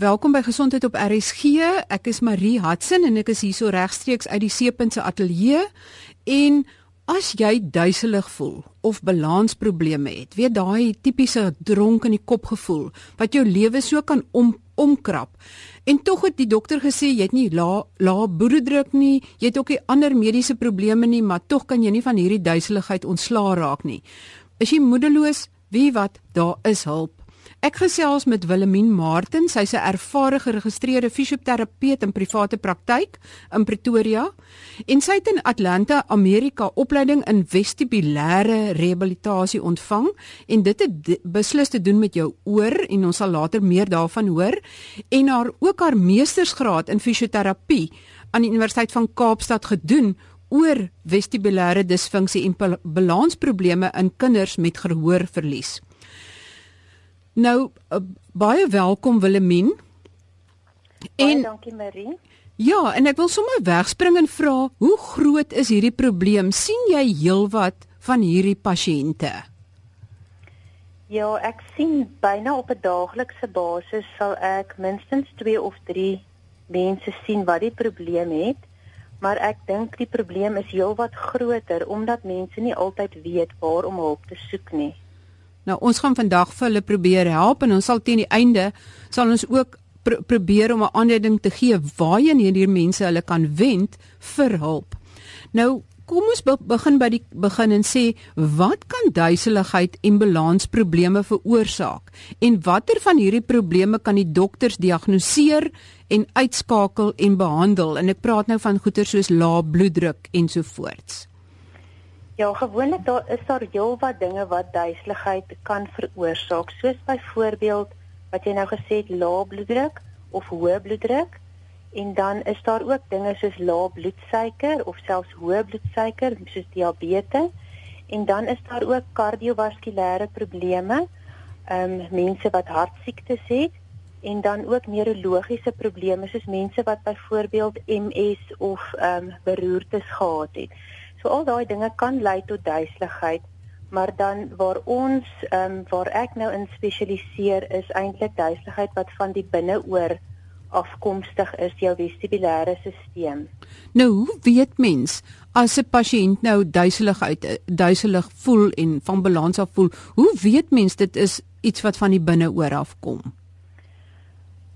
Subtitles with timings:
[0.00, 1.60] Welkom by Gesondheid op RSG.
[1.92, 5.60] Ek is Marie Hudson en ek is hier so regstreeks uit die Seepunt se ateljee.
[6.24, 6.62] En
[7.12, 12.88] as jy duiselig voel of balansprobleme het, weet daai tipiese dronk in die kop gevoel
[13.20, 15.36] wat jou lewe so kan om omkrap.
[15.84, 19.60] En tog het die dokter gesê jy het nie lae lae bloeddruk nie, jy het
[19.60, 23.58] ook nie ander mediese probleme nie, maar tog kan jy nie van hierdie duiseligheid ontslaa
[23.60, 24.00] raak nie.
[24.56, 25.50] Is jy moedeloos?
[25.68, 26.16] Wie wat?
[26.32, 27.21] Daar is hulp.
[27.62, 33.18] Ek gesels met Willemien Martin, sy's 'n ervare geregistreerde fisioterapeut in private praktyk
[33.54, 34.32] in Pretoria
[34.86, 40.10] en sy het in Atlanta, Amerika opleiding in vestibulêre rehabilitasie ontvang
[40.48, 44.26] en dit het beslis te doen met jou oor en ons sal later meer daarvan
[44.26, 44.58] hoor
[45.08, 47.92] en haar ook haar meestersgraad in fisioterapie
[48.32, 50.16] aan die Universiteit van Kaapstad gedoen
[50.48, 55.80] oor vestibulêre disfunksie en balansprobleme in kinders met gehoorverlies.
[57.32, 57.98] Nou uh,
[58.32, 59.72] baie welkom Willemien.
[61.16, 62.18] En dankie Marie.
[62.60, 66.50] Ja, en ek wil sommer wegspring en vra, hoe groot is hierdie probleem?
[66.52, 69.32] sien jy heelwat van hierdie pasiënte?
[71.08, 76.20] Ja, ek sien byna op 'n daaglikse basis sal ek minstens 2 of 3
[76.68, 78.60] mense sien wat die probleem het.
[79.20, 83.96] Maar ek dink die probleem is heelwat groter omdat mense nie altyd weet waar om
[83.96, 84.94] hulp te soek nie.
[85.68, 88.72] Nou ons gaan vandag vir hulle probeer help en ons sal teen die einde
[89.10, 93.56] sal ons ook pr probeer om 'n aanleiding te gee waarheen hierdie mense hulle kan
[93.56, 94.96] wend vir hulp.
[95.52, 101.22] Nou kom ons be begin by die begin en sê wat kan duiseligheid en balansprobleme
[101.22, 105.70] veroorsaak en watter van hierdie probleme kan die dokters diagnoseer
[106.08, 111.31] en uitskakel en behandel en ek praat nou van goeie soos lae bloeddruk ensovoorts.
[112.34, 117.90] Ja, gewoonlik daar is daar heelwat dinge wat duiseligheid kan veroorsaak, soos byvoorbeeld
[118.30, 121.36] wat jy nou gesê het, lae bloeddruk of hoë bloeddruk.
[121.92, 127.52] En dan is daar ook dinge soos lae bloedsuiker of selfs hoë bloedsuiker, soos diabetes.
[128.08, 131.06] En dan is daar ook kardiovaskulêre probleme,
[131.64, 133.76] ehm um, mense wat hartsiektes het
[134.22, 140.48] en dan ook neurologiese probleme soos mense wat byvoorbeeld MS of ehm um, beroertes gehad
[140.52, 140.70] het.
[141.22, 143.42] So al daai dinge kan lei tot duiseligheid,
[143.90, 149.10] maar dan waar ons ehm um, waar ek nou in spesialiseer is eintlik duiseligheid wat
[149.18, 150.18] van die binneoor
[150.72, 153.44] afkomstig is, jou vestibulêre stelsel.
[153.92, 155.20] Nou, hoe weet mens
[155.52, 160.70] as 'n pasiënt nou duiseligheid eh, duiselig voel en van balans af voel, hoe weet
[160.70, 163.20] mens dit is iets wat van die binneoor afkom?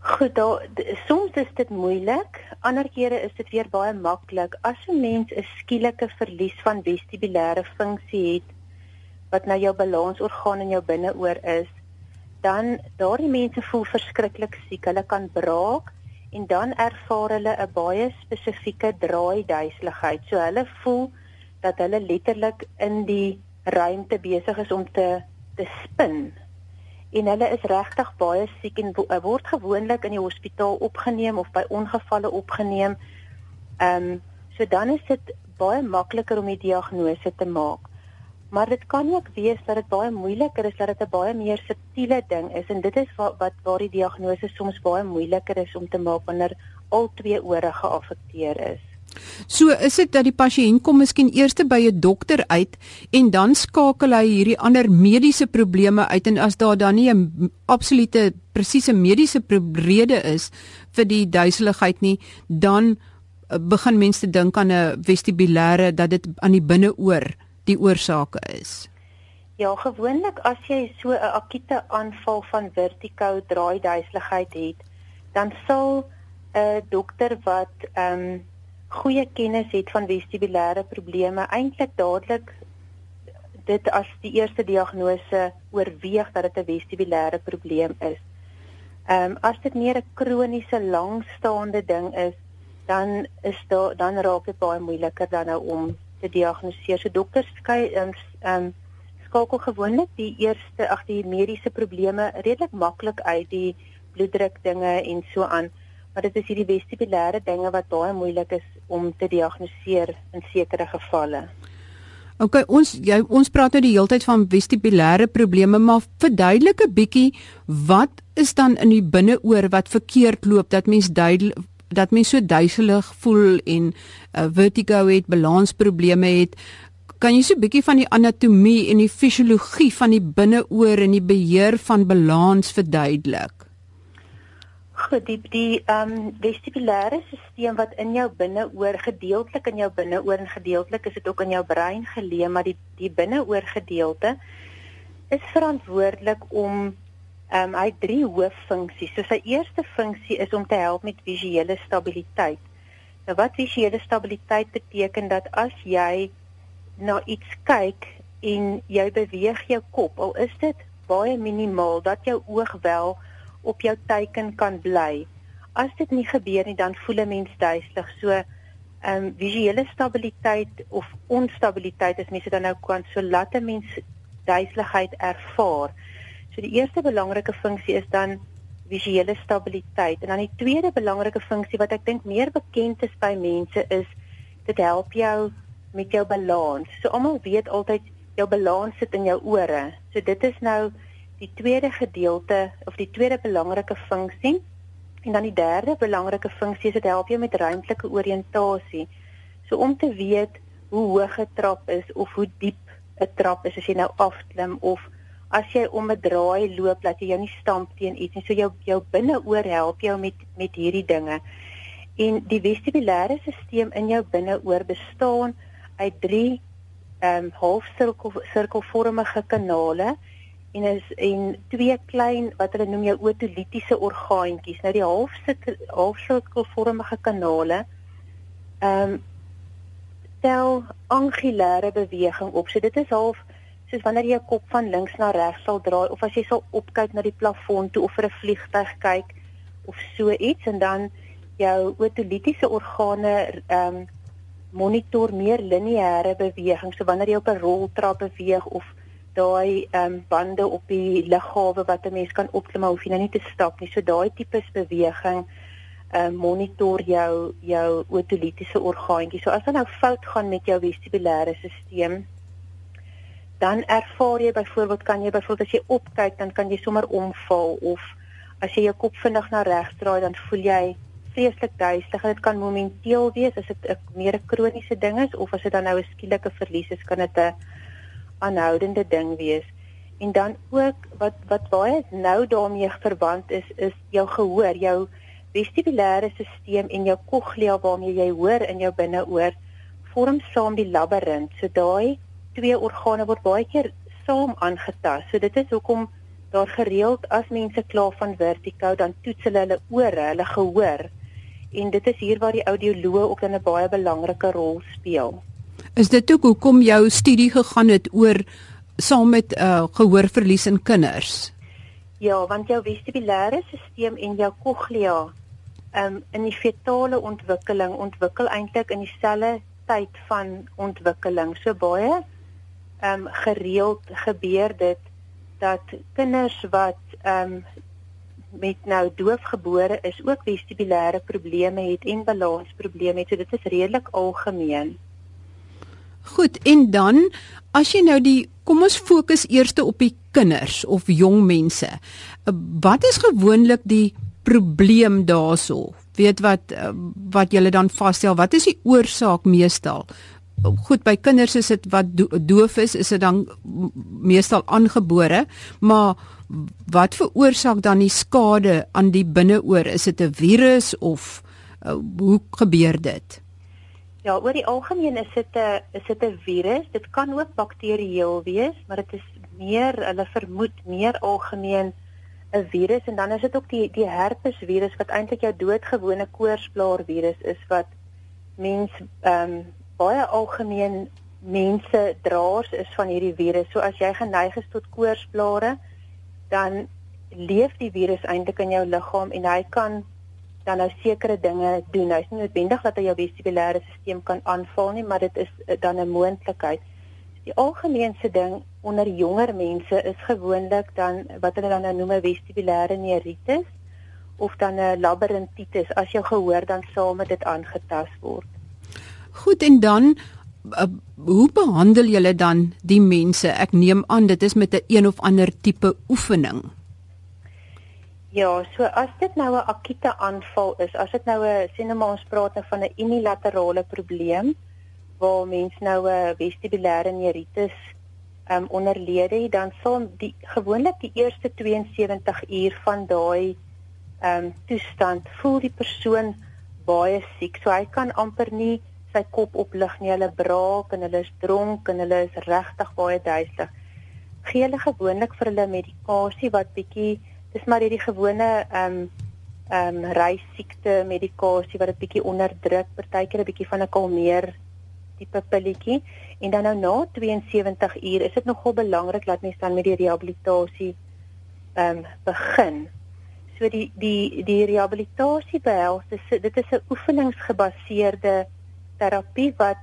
[0.07, 0.67] Goed, daar
[1.07, 4.53] soms is dit moeilik, ander kere is dit weer baie maklik.
[4.63, 8.55] As 'n mens 'n skielike verlies van vestibulêre funksie het
[9.31, 11.67] wat nou jou balansorgaan in jou binneoor is,
[12.41, 14.85] dan daardie mense voel verskriklik siek.
[14.85, 15.93] Hulle kan braak
[16.31, 20.23] en dan ervaar hulle 'n baie spesifieke draai duiseligheid.
[20.31, 21.11] So hulle voel
[21.61, 25.23] dat hulle letterlik in die ruimte besig is om te
[25.57, 26.33] te spin
[27.11, 31.65] en hulle is regtig baie siek en word gewoonlik in die hospitaal opgeneem of by
[31.69, 32.97] ongevalle opgeneem.
[33.79, 34.23] Ehm um,
[34.57, 37.89] so dan is dit baie makliker om die diagnose te maak.
[38.51, 41.63] Maar dit kan ook wees dat dit baie moeiliker is dat dit 'n baie meer
[41.67, 45.77] subtiele ding is en dit is wat wat waar die diagnose soms baie moeiliker is
[45.77, 46.57] om te maak wanneer
[46.89, 48.96] al twee ore geaffekteer is.
[49.47, 52.77] So is dit dat die pasiënt kom miskien eers by 'n dokter uit
[53.13, 57.51] en dan skakel hy hierdie ander mediese probleme uit en as daar dan nie 'n
[57.67, 60.51] absolute presiese mediese rede is
[60.93, 62.19] vir die duiseligheid nie,
[62.49, 62.97] dan
[63.49, 67.35] eh, begin mense dink aan 'n vestibulêre dat dit aan die binneoor
[67.65, 68.89] die oorsake is.
[69.57, 74.77] Ja, gewoonlik as jy so 'n akute aanval van vertigo draai duiseligheid het,
[75.33, 76.05] dan sal
[76.55, 78.45] 'n dokter wat ehm um,
[78.89, 82.55] goeie kennis het van vestibulêre probleme eintlik dadelik
[83.67, 88.21] dit as die eerste diagnose oorweeg dat dit 'n vestibulêre probleem is.
[89.07, 92.35] Ehm um, as dit meer 'n kroniese langstaande ding is,
[92.87, 96.99] dan is daar dan raak dit baie moeiliker dan nou om te diagnoseer.
[96.99, 98.13] So dokters skei ehm
[98.45, 98.75] um,
[99.25, 103.77] skakel gewoonlik die eerste ag die mediese probleme redelik maklik uit die
[104.13, 105.71] bloeddruk dinge en so aan
[106.17, 110.87] maar dit is hierdie vestibulêre dinge wat baie moeilik is om te diagnoseer in sekere
[110.89, 111.43] gevalle.
[112.41, 116.95] OK, ons jy ons praat nou die hele tyd van vestibulêre probleme, maar verduidelik 'n
[116.97, 117.31] bietjie
[117.67, 122.41] wat is dan in die binneoor wat verkeerd loop dat mens duidelik dat mens so
[122.41, 126.57] duiselig voel en uh, vertigo het, balansprobleme het.
[127.19, 131.13] Kan jy so 'n bietjie van die anatomie en die fisiologie van die binneoor en
[131.13, 133.66] die beheer van balans verduidelik?
[134.97, 140.41] Goed, die die ehm um, vestibulêre stelsel wat in jou binneoor gedeeltelik in jou binneoor
[140.41, 144.39] en gedeeltelik is dit ook in jou brein geleë, maar die die binneoor gedeelte
[145.29, 146.95] is verantwoordelik om
[147.51, 149.13] ehm um, hy het drie hooffunksies.
[149.13, 152.73] So sy eerste funksie is om te help met visuele stabiliteit.
[153.29, 156.31] Nou wat visuele stabiliteit beteken dat as jy
[156.97, 158.09] na iets kyk
[158.41, 163.19] en jy beweeg jou kop, al is dit baie minimaal dat jou oog wel
[163.67, 165.27] op jou teiken kan bly.
[165.75, 168.09] As dit nie gebeur nie, dan voel 'n mens duiselig.
[168.21, 173.65] So ehm um, visuele stabiliteit of onstabiliteit as mense dan nou kan so laat 'n
[173.65, 173.99] mens
[174.45, 175.91] duiseligheid ervaar.
[176.55, 178.41] So die eerste belangrike funksie is dan
[178.89, 183.35] visuele stabiliteit en dan die tweede belangrike funksie wat ek dink meer bekend is by
[183.35, 184.07] mense is
[184.67, 185.51] dit help jou
[185.93, 186.89] met jou balans.
[187.03, 188.03] So almal weet altyd
[188.37, 189.95] jou balans sit in jou ore.
[190.13, 190.91] So dit is nou
[191.39, 194.63] die tweede gedeelte of die tweede belangrike funksie
[195.23, 199.07] en dan die derde belangrike funksie is dit help jou met ruimtelike oriëntasie.
[199.69, 202.83] So om te weet hoe hoog 'n trap is of hoe diep
[203.21, 205.01] 'n trap is as jy nou afklim of
[205.49, 208.45] as jy om 'n draai loop dat jy jou nie stamp teen iets nie.
[208.47, 211.41] So jou jou binneoor help jou met met hierdie dinge.
[212.17, 215.57] En die vestibulêre stelsel in jou binneoor bestaan
[215.97, 216.61] uit drie
[217.21, 220.17] ehm um, halfsirkel sirkelvormige kanale
[220.77, 224.81] en is en twee klein wat hulle noem jou otolitiese orgaantjies.
[224.85, 227.85] Nou die halfsirkel halfsirkelvormige kanale
[228.79, 229.23] ehm um,
[230.39, 232.69] stel angulêre beweging op.
[232.69, 233.39] So dit is half
[233.91, 236.63] soos wanneer jy jou kop van links na regs sal draai of as jy sal
[236.71, 239.33] opkyk na die plafon toe of vir 'n vliegtyg kyk
[239.87, 241.11] of so iets en dan
[241.59, 243.35] jou otolitiese organe
[243.67, 244.07] ehm um,
[244.77, 246.93] monitor meer lineêre beweging.
[246.95, 248.85] So wanneer jy op 'n roltrap beweeg of
[249.37, 253.11] daai ehm um, bande op die liggawe wat 'n mens kan opklim maar hoef jy
[253.11, 253.91] nou nie te stap nie.
[253.93, 255.45] So daai tipe beweging
[256.11, 259.41] ehm uh, monitor jou jou otolitiese orgaantjie.
[259.43, 262.25] So as dit nou fout gaan met jou vestibulêre stelsel
[263.59, 267.79] dan ervaar jy byvoorbeeld kan jy byvoorbeeld as jy opkyk dan kan jy sommer omval
[267.81, 268.01] of
[268.61, 270.97] as jy jou kop vinnig na regs draai dan voel jy
[271.37, 272.23] vreeslik duiselig.
[272.23, 275.73] Dit kan momenteel wees as dit 'n meer 'n kroniese ding is of as dit
[275.73, 277.55] dan nou 'n skielike verlies is, kan dit 'n
[278.39, 279.65] aanhoudende ding wees.
[280.19, 285.09] En dan ook wat wat baie nou daarmee verband is is jou gehoor, jou
[285.53, 289.53] vestibulêre stelsel en jou cochlea waarmee jy hoor in jou binneoor
[290.13, 291.53] vorm saam die labirint.
[291.61, 292.19] So daai
[292.57, 293.93] twee organe word baie keer
[294.27, 295.29] saam aangetast.
[295.31, 296.09] So dit is hoekom
[296.55, 301.05] daar gereeld as mense kla van vertigo dan toets hulle hulle ore, hulle gehoor.
[301.73, 305.43] En dit is hier waar die audioloog ook 'n baie belangrike rol speel.
[305.95, 308.43] Is dit ook hoekom jou studie gegaan het oor
[308.97, 311.53] saam met uh, gehoorverlies in kinders?
[312.19, 315.27] Ja, want jou vestibulêre stelsel en jou cochlea
[315.97, 321.57] um, in die fetale ontwikkeling ontwikkel eintlik in dieselfde tyd van ontwikkeling.
[321.63, 322.23] So baie
[323.01, 325.03] ehm um, gereeld gebeur dit
[325.61, 327.65] dat kinders wat ehm um,
[328.57, 333.29] met nou doofgebore is ook vestibulêre probleme het en balansprobleme het.
[333.29, 334.97] So dit is redelik algemeen.
[336.35, 337.29] Goed, en dan
[337.77, 341.89] as jy nou die kom ons fokus eers op die kinders of jong mense.
[342.83, 344.15] Wat is gewoonlik die
[344.47, 345.95] probleem daarso?
[346.19, 346.75] Weet wat
[347.33, 350.07] wat julle dan vasstel, wat is die oorsaak meestal?
[350.89, 353.45] Goed, by kinders is dit wat do doof is, is dit dan
[354.25, 355.45] meestal aangebore,
[355.81, 356.17] maar
[356.91, 359.87] wat veroorsaak dan die skade aan die binneoor?
[359.87, 361.43] Is dit 'n virus of
[361.87, 363.43] uh, hoe gebeur dit?
[364.27, 366.87] Ja, oor die algemeen is dit 'n is dit 'n virus.
[366.91, 369.27] Dit kan ook bakterieël wees, maar dit is
[369.59, 371.93] meer hulle vermoed meer algemeen
[372.53, 376.27] 'n virus en dan is dit ook die die herpes virus wat eintlik jou doodgewone
[376.31, 377.87] koorsblaar virus is wat
[378.57, 378.91] mens
[379.21, 383.71] ehm um, baie algemeen mense draers is van hierdie virus.
[383.71, 385.79] So as jy geneig is tot koorsblare,
[386.49, 386.89] dan
[387.31, 390.05] leef die virus eintlik in jou liggaam en hy kan
[390.67, 392.11] dan nou sekere dinge doen.
[392.11, 395.51] Nou is nie noodwendig dat hy jou vestibulêre stelsel kan aanval nie, maar dit is
[395.67, 396.83] uh, dan 'n moontlikheid.
[397.47, 402.97] Die algemeenste ding onder jonger mense is gewoonlik dan wat hulle dan nou noem vestibulêre
[402.99, 403.67] neuritis
[404.37, 408.47] of dan 'n labyrintitis as jou gehoor dan saam met dit aangetast word.
[409.31, 410.19] Goed en dan
[410.71, 410.83] uh,
[411.15, 413.49] hoe behandel julle dan die mense?
[413.49, 416.63] Ek neem aan dit is met 'n een of ander tipe oefening.
[418.37, 421.97] Ja, so as dit nou 'n akute aanval is, as dit nou 'n sien nou
[421.99, 424.55] maar ons praat nou van 'n unilaterale probleem
[425.19, 427.77] waar mens nou 'n vestibulêre neuritis
[428.51, 433.57] um onderlede het, dan sal die gewoonlik die eerste 72 uur van daai
[434.21, 436.35] ehm um, toestand voel die persoon
[436.85, 437.57] baie siek.
[437.63, 440.11] So hy kan amper nie sy kop oplig nie.
[440.11, 443.71] Hulle braak en hulle is dronk en hulle is regtig baie duiselig.
[444.43, 447.21] Gee hulle gewoonlik vir hulle medikasie wat bietjie
[447.57, 449.11] dis maar hierdie gewone ehm um,
[449.67, 454.55] ehm um, reisiekte medikasie wat dit bietjie onderdruk, partykeer 'n bietjie van 'n kalmeer
[455.19, 456.03] tipe pilletjie
[456.41, 459.97] en dan nou na 72 uur is dit nogal belangrik dat mens dan met die
[459.97, 460.95] rehabilitasie
[461.75, 462.89] ehm um, begin.
[463.59, 468.47] So die die die rehabilitasie behels dis dit is 'n oefeningsgebaseerde
[468.99, 469.83] terapie wat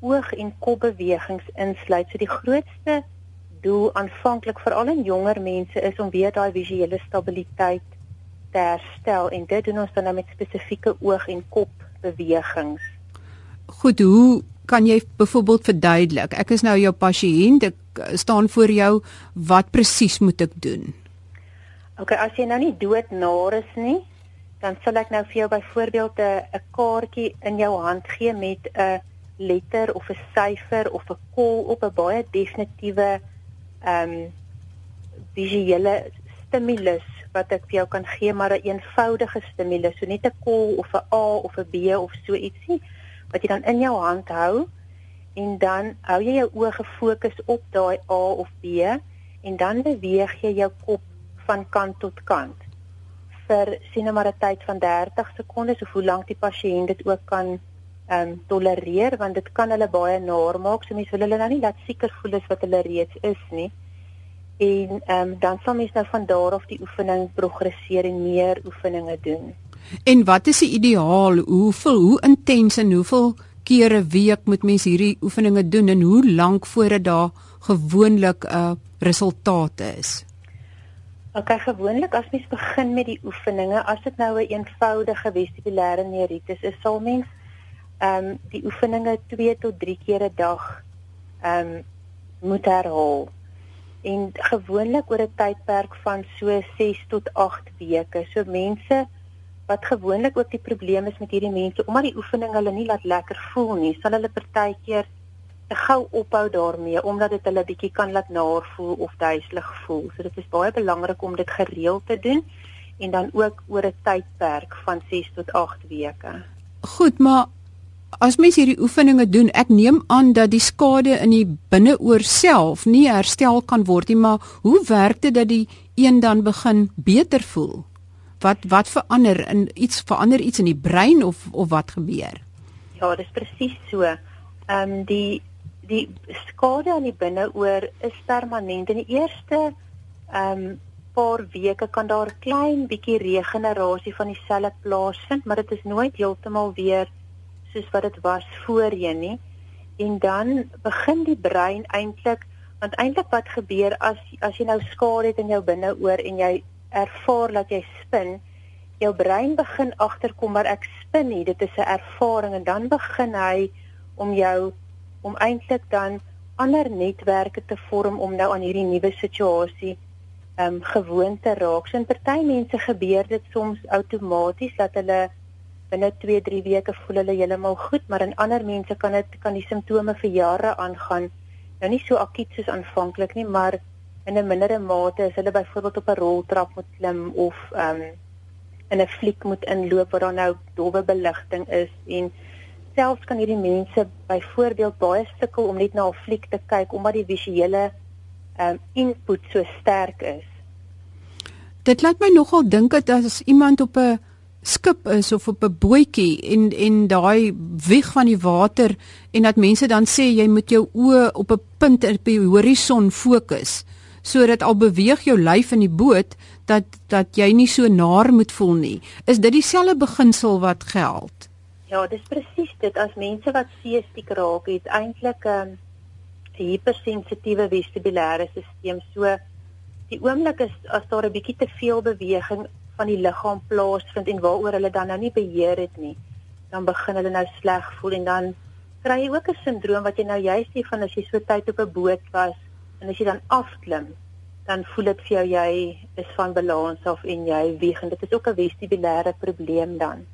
[0.00, 2.08] oog en kopbewegings insluit.
[2.10, 3.04] So die grootste
[3.62, 7.84] doel aanvanklik veral in jonger mense is om weer daai visuele stabiliteit
[8.52, 12.82] te herstel en dit doen ons dan nou met spesifieke oog en kopbewegings.
[13.66, 16.34] Goed, hoe kan jy byvoorbeeld verduidelik?
[16.38, 18.92] Ek is nou jou pasiënt, ek staan voor jou,
[19.34, 20.92] wat presies moet ek doen?
[22.00, 24.00] OK, as jy nou nie doodnaar is nie,
[24.62, 28.68] dan sal ek nou vir jou byvoorbeeld 'n 'n kaartjie in jou hand gee met
[28.74, 29.00] 'n
[29.38, 33.20] letter of 'n syfer of 'n kol op 'n baie definitiewe
[33.84, 34.32] ehm um,
[35.34, 36.10] visuele
[36.46, 40.36] stimulus wat ek vir jou kan gee, maar 'n een eenvoudige stimulus, so net 'n
[40.44, 42.80] kol of 'n A of 'n B of so ietsie
[43.30, 44.68] wat jy dan in jou hand hou
[45.34, 48.64] en dan hou jy jou oë gefokus op daai A of B
[49.42, 51.00] en dan beweeg jy jou kop
[51.46, 52.58] van kant tot kant.
[53.48, 57.06] Vir sien nou maar 'n tyd van 30 sekondes of hoe lank die pasiënt dit
[57.06, 57.60] ook kan
[58.08, 61.48] ehm um, tolereer want dit kan hulle baie naar maak so mense wil hulle nou
[61.48, 63.70] nie laat seker voel as wat hulle reeds is nie
[64.62, 68.60] en ehm um, dan sal mens nou van daar af die oefening progresseer en meer
[68.64, 69.54] oefeninge doen.
[70.04, 71.36] En wat is die ideaal?
[71.36, 76.66] Hoeveel hoe intens en hoeveel kere week moet mens hierdie oefeninge doen en hoe lank
[76.66, 77.30] voordat daar
[77.60, 80.24] gewoonlik 'n uh, resultate is?
[81.32, 86.04] Ok, gewoonlik as mens begin met die oefeninge, as dit nou 'n een eenvoudige vestibulêre
[86.04, 87.26] neuritis is, sal mens
[88.02, 90.82] ehm um, die oefeninge 2 tot 3 keer 'n dag
[91.42, 91.84] ehm um,
[92.50, 93.28] moet herhaal
[94.02, 98.26] en gewoonlik oor 'n tydperk van so 6 tot 8 weke.
[98.32, 99.06] So mense
[99.66, 103.04] wat gewoonlik ook die probleem is met hierdie mense omdat die oefening hulle nie laat
[103.04, 105.06] lekker voel nie, sal hulle partykeer
[105.68, 110.10] te gou ophou daarmee omdat dit hulle bietjie kan laat naar voel of duiselig voel.
[110.16, 112.44] So dit is baie belangrik om dit gereeld te doen
[112.98, 116.42] en dan ook oor 'n tydperk van 6 tot 8 weke.
[116.80, 117.46] Goed, maar
[118.20, 122.84] as mens hierdie oefeninge doen, ek neem aan dat die skade in die binneoor self
[122.86, 127.42] nie herstel kan word nie, maar hoe werk dit dat die een dan begin beter
[127.42, 127.84] voel?
[128.42, 132.40] Wat wat verander in iets verander iets in die brein of of wat gebeur?
[133.00, 134.02] Ja, dis presies so.
[134.02, 134.18] Ehm
[134.68, 135.42] um, die
[135.86, 136.08] die
[136.46, 138.90] skade aan die binneoor is permanent.
[138.90, 139.72] In die eerste
[140.32, 140.80] ehm um,
[141.12, 146.16] paar weke kan daar klein bietjie regenerasie van die selle plaasvind, maar dit is nooit
[146.16, 147.10] heeltemal weer
[147.72, 149.38] soos wat dit was voorheen nie.
[149.96, 152.46] En dan begin die brein eintlik
[152.82, 156.54] want eintlik wat gebeur as as jy nou skade het in jou binneoor en jy
[156.90, 158.40] ervaar dat jy spin,
[158.98, 163.34] jou brein begin agterkom maar ek spin nie, dit is 'n ervaring en dan begin
[163.34, 163.70] hy
[164.16, 164.72] om jou
[165.22, 166.20] om eintlik dan
[166.56, 169.96] ander netwerke te vorm om nou aan hierdie nuwe situasie
[170.56, 171.86] ehm um, gewoon te raak.
[171.86, 175.30] So in party mense gebeur dit soms outomaties dat hulle
[175.92, 179.66] binne 2-3 weke voel hulle heeltemal goed, maar in ander mense kan dit kan die
[179.68, 181.30] simptome vir jare aangaan.
[181.80, 183.78] Nou nie so akut soos aanvanklik nie, maar
[184.24, 188.02] in 'n mindere mate as hulle byvoorbeeld op 'n roltrap moet klim of ehm um,
[188.90, 192.32] in 'n fliek moet inloop waar daar nou dowwe beligting is en
[192.94, 197.12] selfs kan hierdie mense byvoorbeeld baie sukkel om net na 'n fliek te kyk omdat
[197.12, 197.92] die visuele
[198.56, 200.48] ehm um, input so sterk is.
[201.82, 204.20] Dit laat my nogal dink dat as iemand op 'n
[204.62, 207.52] skip is of op 'n bootjie en en daai
[207.86, 208.96] wieg van die water
[209.30, 213.10] en dat mense dan sê jy moet jou oë op 'n punt op die horison
[213.10, 213.84] fokus
[214.22, 216.36] sodat al beweeg jou lyf in die boot
[216.70, 219.00] dat dat jy nie so naar moet voel nie.
[219.26, 221.48] Is dit dieselfde beginsel wat geld?
[221.90, 222.96] Ja, dis presies dit.
[222.96, 225.78] As mense wat seestiek raak, het eintlik 'n um,
[226.52, 229.00] hipersensitiewe vestibulêre stelsel.
[229.14, 229.36] So
[230.08, 232.66] die oomblik is as daar 'n bietjie te veel beweging
[233.02, 236.14] van die liggaam plaasvind en waaroor hulle dan nou nie beheer het nie,
[236.70, 238.50] dan begin hulle nou sleg voel en dan
[239.02, 241.68] kry jy ook 'n sindroom wat jy nou juist sê van as jy so tyd
[241.68, 242.54] op 'n boot was
[243.00, 244.06] en as jy dan afklim,
[244.66, 248.22] dan voel dit vir jou jy is van balans af en jy wieg en dit
[248.22, 250.26] is ook 'n vestibulêre probleem dan.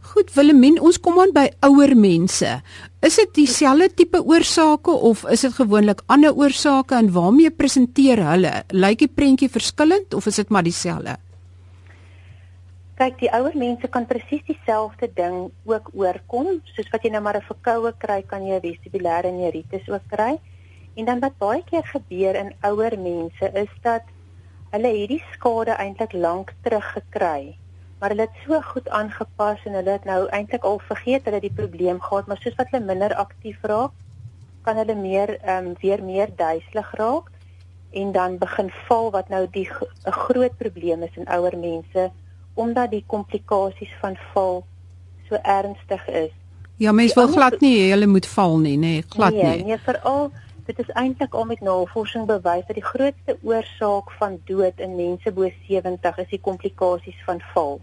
[0.00, 2.62] Goed Willemien, ons kom aan by ouer mense.
[3.02, 8.62] Is dit dieselfde tipe oorsake of is dit gewoonlik ander oorsake en waarmee presenteer hulle?
[8.70, 11.25] Lyk die prentjie verskillend of is dit maar dieselfde?
[12.96, 17.36] Kyk, die ouer mense kan presies dieselfde ding ook oorkom, soos wat jy nou maar
[17.36, 20.38] 'n verkoue kry, kan jy 'n vestibulêre neuritis ook kry.
[20.96, 24.02] En dan wat baie keer gebeur in ouer mense is dat
[24.70, 27.56] hulle hierdie skade eintlik lank terug gekry
[27.98, 31.52] maar hulle het so goed aangepas en hulle het nou eintlik al vergeet hulle die
[31.52, 33.94] probleem gehad, maar soos wat hulle minder aktief raak,
[34.66, 37.30] kan hulle meer ehm um, weer meer duiselig raak
[37.90, 42.10] en dan begin val wat nou die 'n groot probleem is in ouer mense
[42.56, 44.64] omdat die komplikasies van val
[45.28, 46.32] so ernstig is.
[46.76, 49.62] Ja, mens wil glad nie hulle moet val nie, nê, nee, glad nee, nie.
[49.64, 50.30] Nee, nee, veral
[50.66, 55.32] dit is eintlik al met navorsing bewys dat die grootste oorsaak van dood in mense
[55.32, 57.78] bo 70 is die komplikasies van val.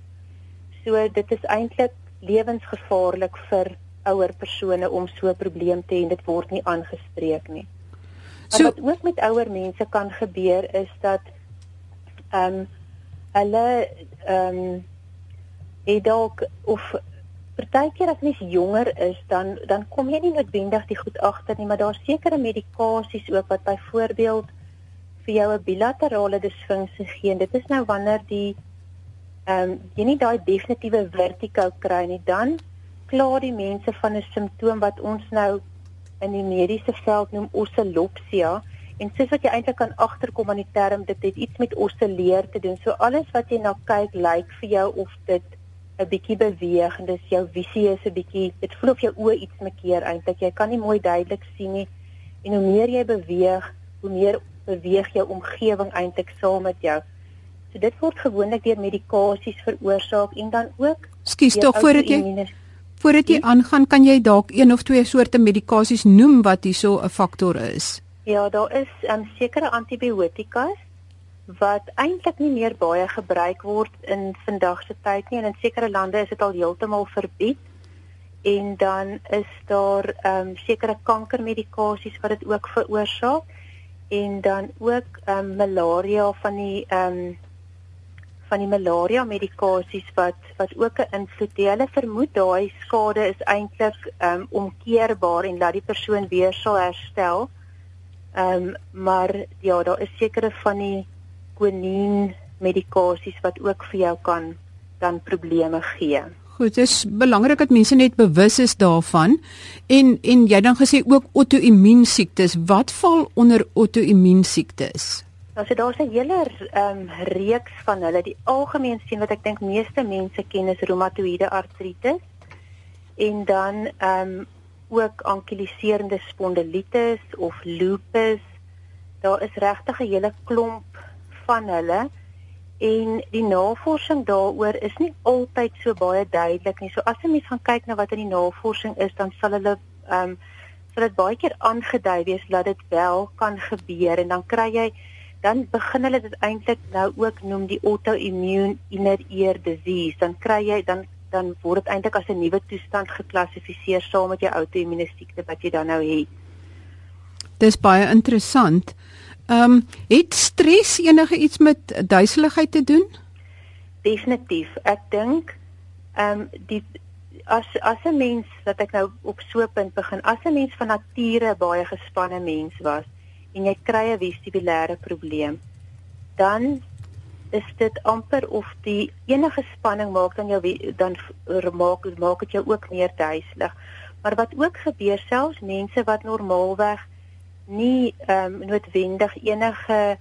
[0.83, 3.71] So dit is eintlik lewensgevaarlik vir
[4.11, 7.67] ouer persone om so 'n probleem te hê en dit word nie aangespreek nie.
[8.47, 11.21] So, wat ook met ouer mense kan gebeur is dat
[12.29, 12.67] ehm um,
[13.33, 13.67] hulle
[14.25, 14.85] ehm um,
[15.83, 16.83] het dalk of
[17.57, 21.67] partykeer as mens jonger is dan dan kom jy nie noodwendig die goed agter nie,
[21.69, 24.51] maar daar's sekere medikasies ook wat byvoorbeeld
[25.25, 27.37] vir jou 'n bilaterale disfunksie gee.
[27.37, 28.55] Dit is nou wanneer die
[29.45, 32.59] ehm um, jy nie daai definitiewe vertigo kry nie, dan
[33.05, 35.61] klaar die mense van 'n simptoom wat ons nou
[36.19, 38.63] in die mediese veld noem oscillopsia
[38.97, 42.49] en soos wat jy eintlik kan agterkom aan die term dit het iets met oscilleer
[42.49, 42.77] te doen.
[42.83, 45.43] So alles wat jy na kyk lyk vir jou of dit
[45.99, 49.35] 'n bietjie beweeg en dis jou visie is 'n bietjie dit voel of jou oë
[49.35, 50.39] iets mekeer eintlik.
[50.39, 51.87] Jy kan nie mooi duidelik sien nie
[52.43, 57.01] en hoe meer jy beweeg, hoe meer beweeg jou omgewing eintlik saam met jou.
[57.71, 62.47] So dit word gewoonlik deur medikasies veroorsaak en dan ook Skus tog voordat jy
[63.03, 67.09] voordat jy aangaan kan jy dalk een of twee soorte medikasies noem wat hierso 'n
[67.09, 68.01] faktor is.
[68.23, 70.79] Ja, daar is um, sekere antibiotikas
[71.59, 75.89] wat eintlik nie meer baie gebruik word in vandag se tyd nie en in sekere
[75.91, 77.57] lande is dit al heeltemal verbied.
[78.47, 83.43] En dan is daar ehm um, sekere kankermedikasies wat dit ook veroorsaak
[84.07, 87.37] en dan ook ehm um, malaria van die ehm um,
[88.47, 91.67] van die malaria medikasies wat wat ook 'n invloed het.
[91.67, 97.49] Hulle vermoed daai skade is eintlik um omkeerbaar en dat die persoon weer sal herstel.
[98.37, 101.05] Um maar ja, daar is sekere van die
[101.53, 104.55] quinine medikasies wat ook vir jou kan
[104.99, 106.21] dan probleme gee.
[106.53, 109.39] Goed, dit is belangrik dat mense net bewus is daarvan.
[109.87, 112.55] En en jy dan gesê ook auto-immuun siektes.
[112.65, 115.23] Wat val onder auto-immuun siektes?
[115.55, 118.21] Nou so daar's 'n hele ehm um, reeks van hulle.
[118.21, 122.21] Die algemeen sien wat ek dink meeste mense ken is reumatoïede artritis
[123.15, 124.45] en dan ehm um,
[124.93, 128.41] ook ankiliserende spondilitis of lupus.
[129.21, 130.97] Daar is regtig 'n hele klomp
[131.45, 132.09] van hulle
[132.77, 136.89] en die navorsing daaroor is nie altyd so baie duidelik nie.
[136.89, 139.77] So as 'n mens gaan kyk na wat in die navorsing is, dan sal hulle
[140.09, 140.37] ehm um,
[140.93, 144.93] sal dit baie keer aangedui wees dat dit wel kan gebeur en dan kry jy
[145.41, 150.17] dan begin hulle dit eintlik nou ook noem die autoimmune inner ear disease.
[150.19, 151.03] Dan kry jy dan
[151.33, 155.61] dan word dit eintlik as 'n nuwe toestand geklassifiseer saam met jou outoimmune siekte wat
[155.61, 156.29] jy dan nou het.
[157.57, 158.93] Dis baie interessant.
[159.47, 163.05] Ehm um, het stres enige iets met duiseligheid te doen?
[164.01, 164.69] Definitief.
[164.83, 165.57] Ek dink
[166.13, 166.83] ehm um, die
[167.45, 170.73] as as 'n mens wat ek nou op so 'n punt begin, as 'n mens
[170.77, 173.03] van nature baie gespanne mens was,
[173.53, 175.59] en jy kry 'n vestibulêre probleem,
[176.35, 176.81] dan
[177.53, 180.61] is dit amper of die enige spanning maak dan jou
[180.97, 181.17] dan
[181.73, 183.75] maak maak dit jou ook meer duiselig.
[184.21, 187.01] Maar wat ook gebeur selfs mense wat normaalweg
[187.65, 190.17] nie ehm um, noodwendig enige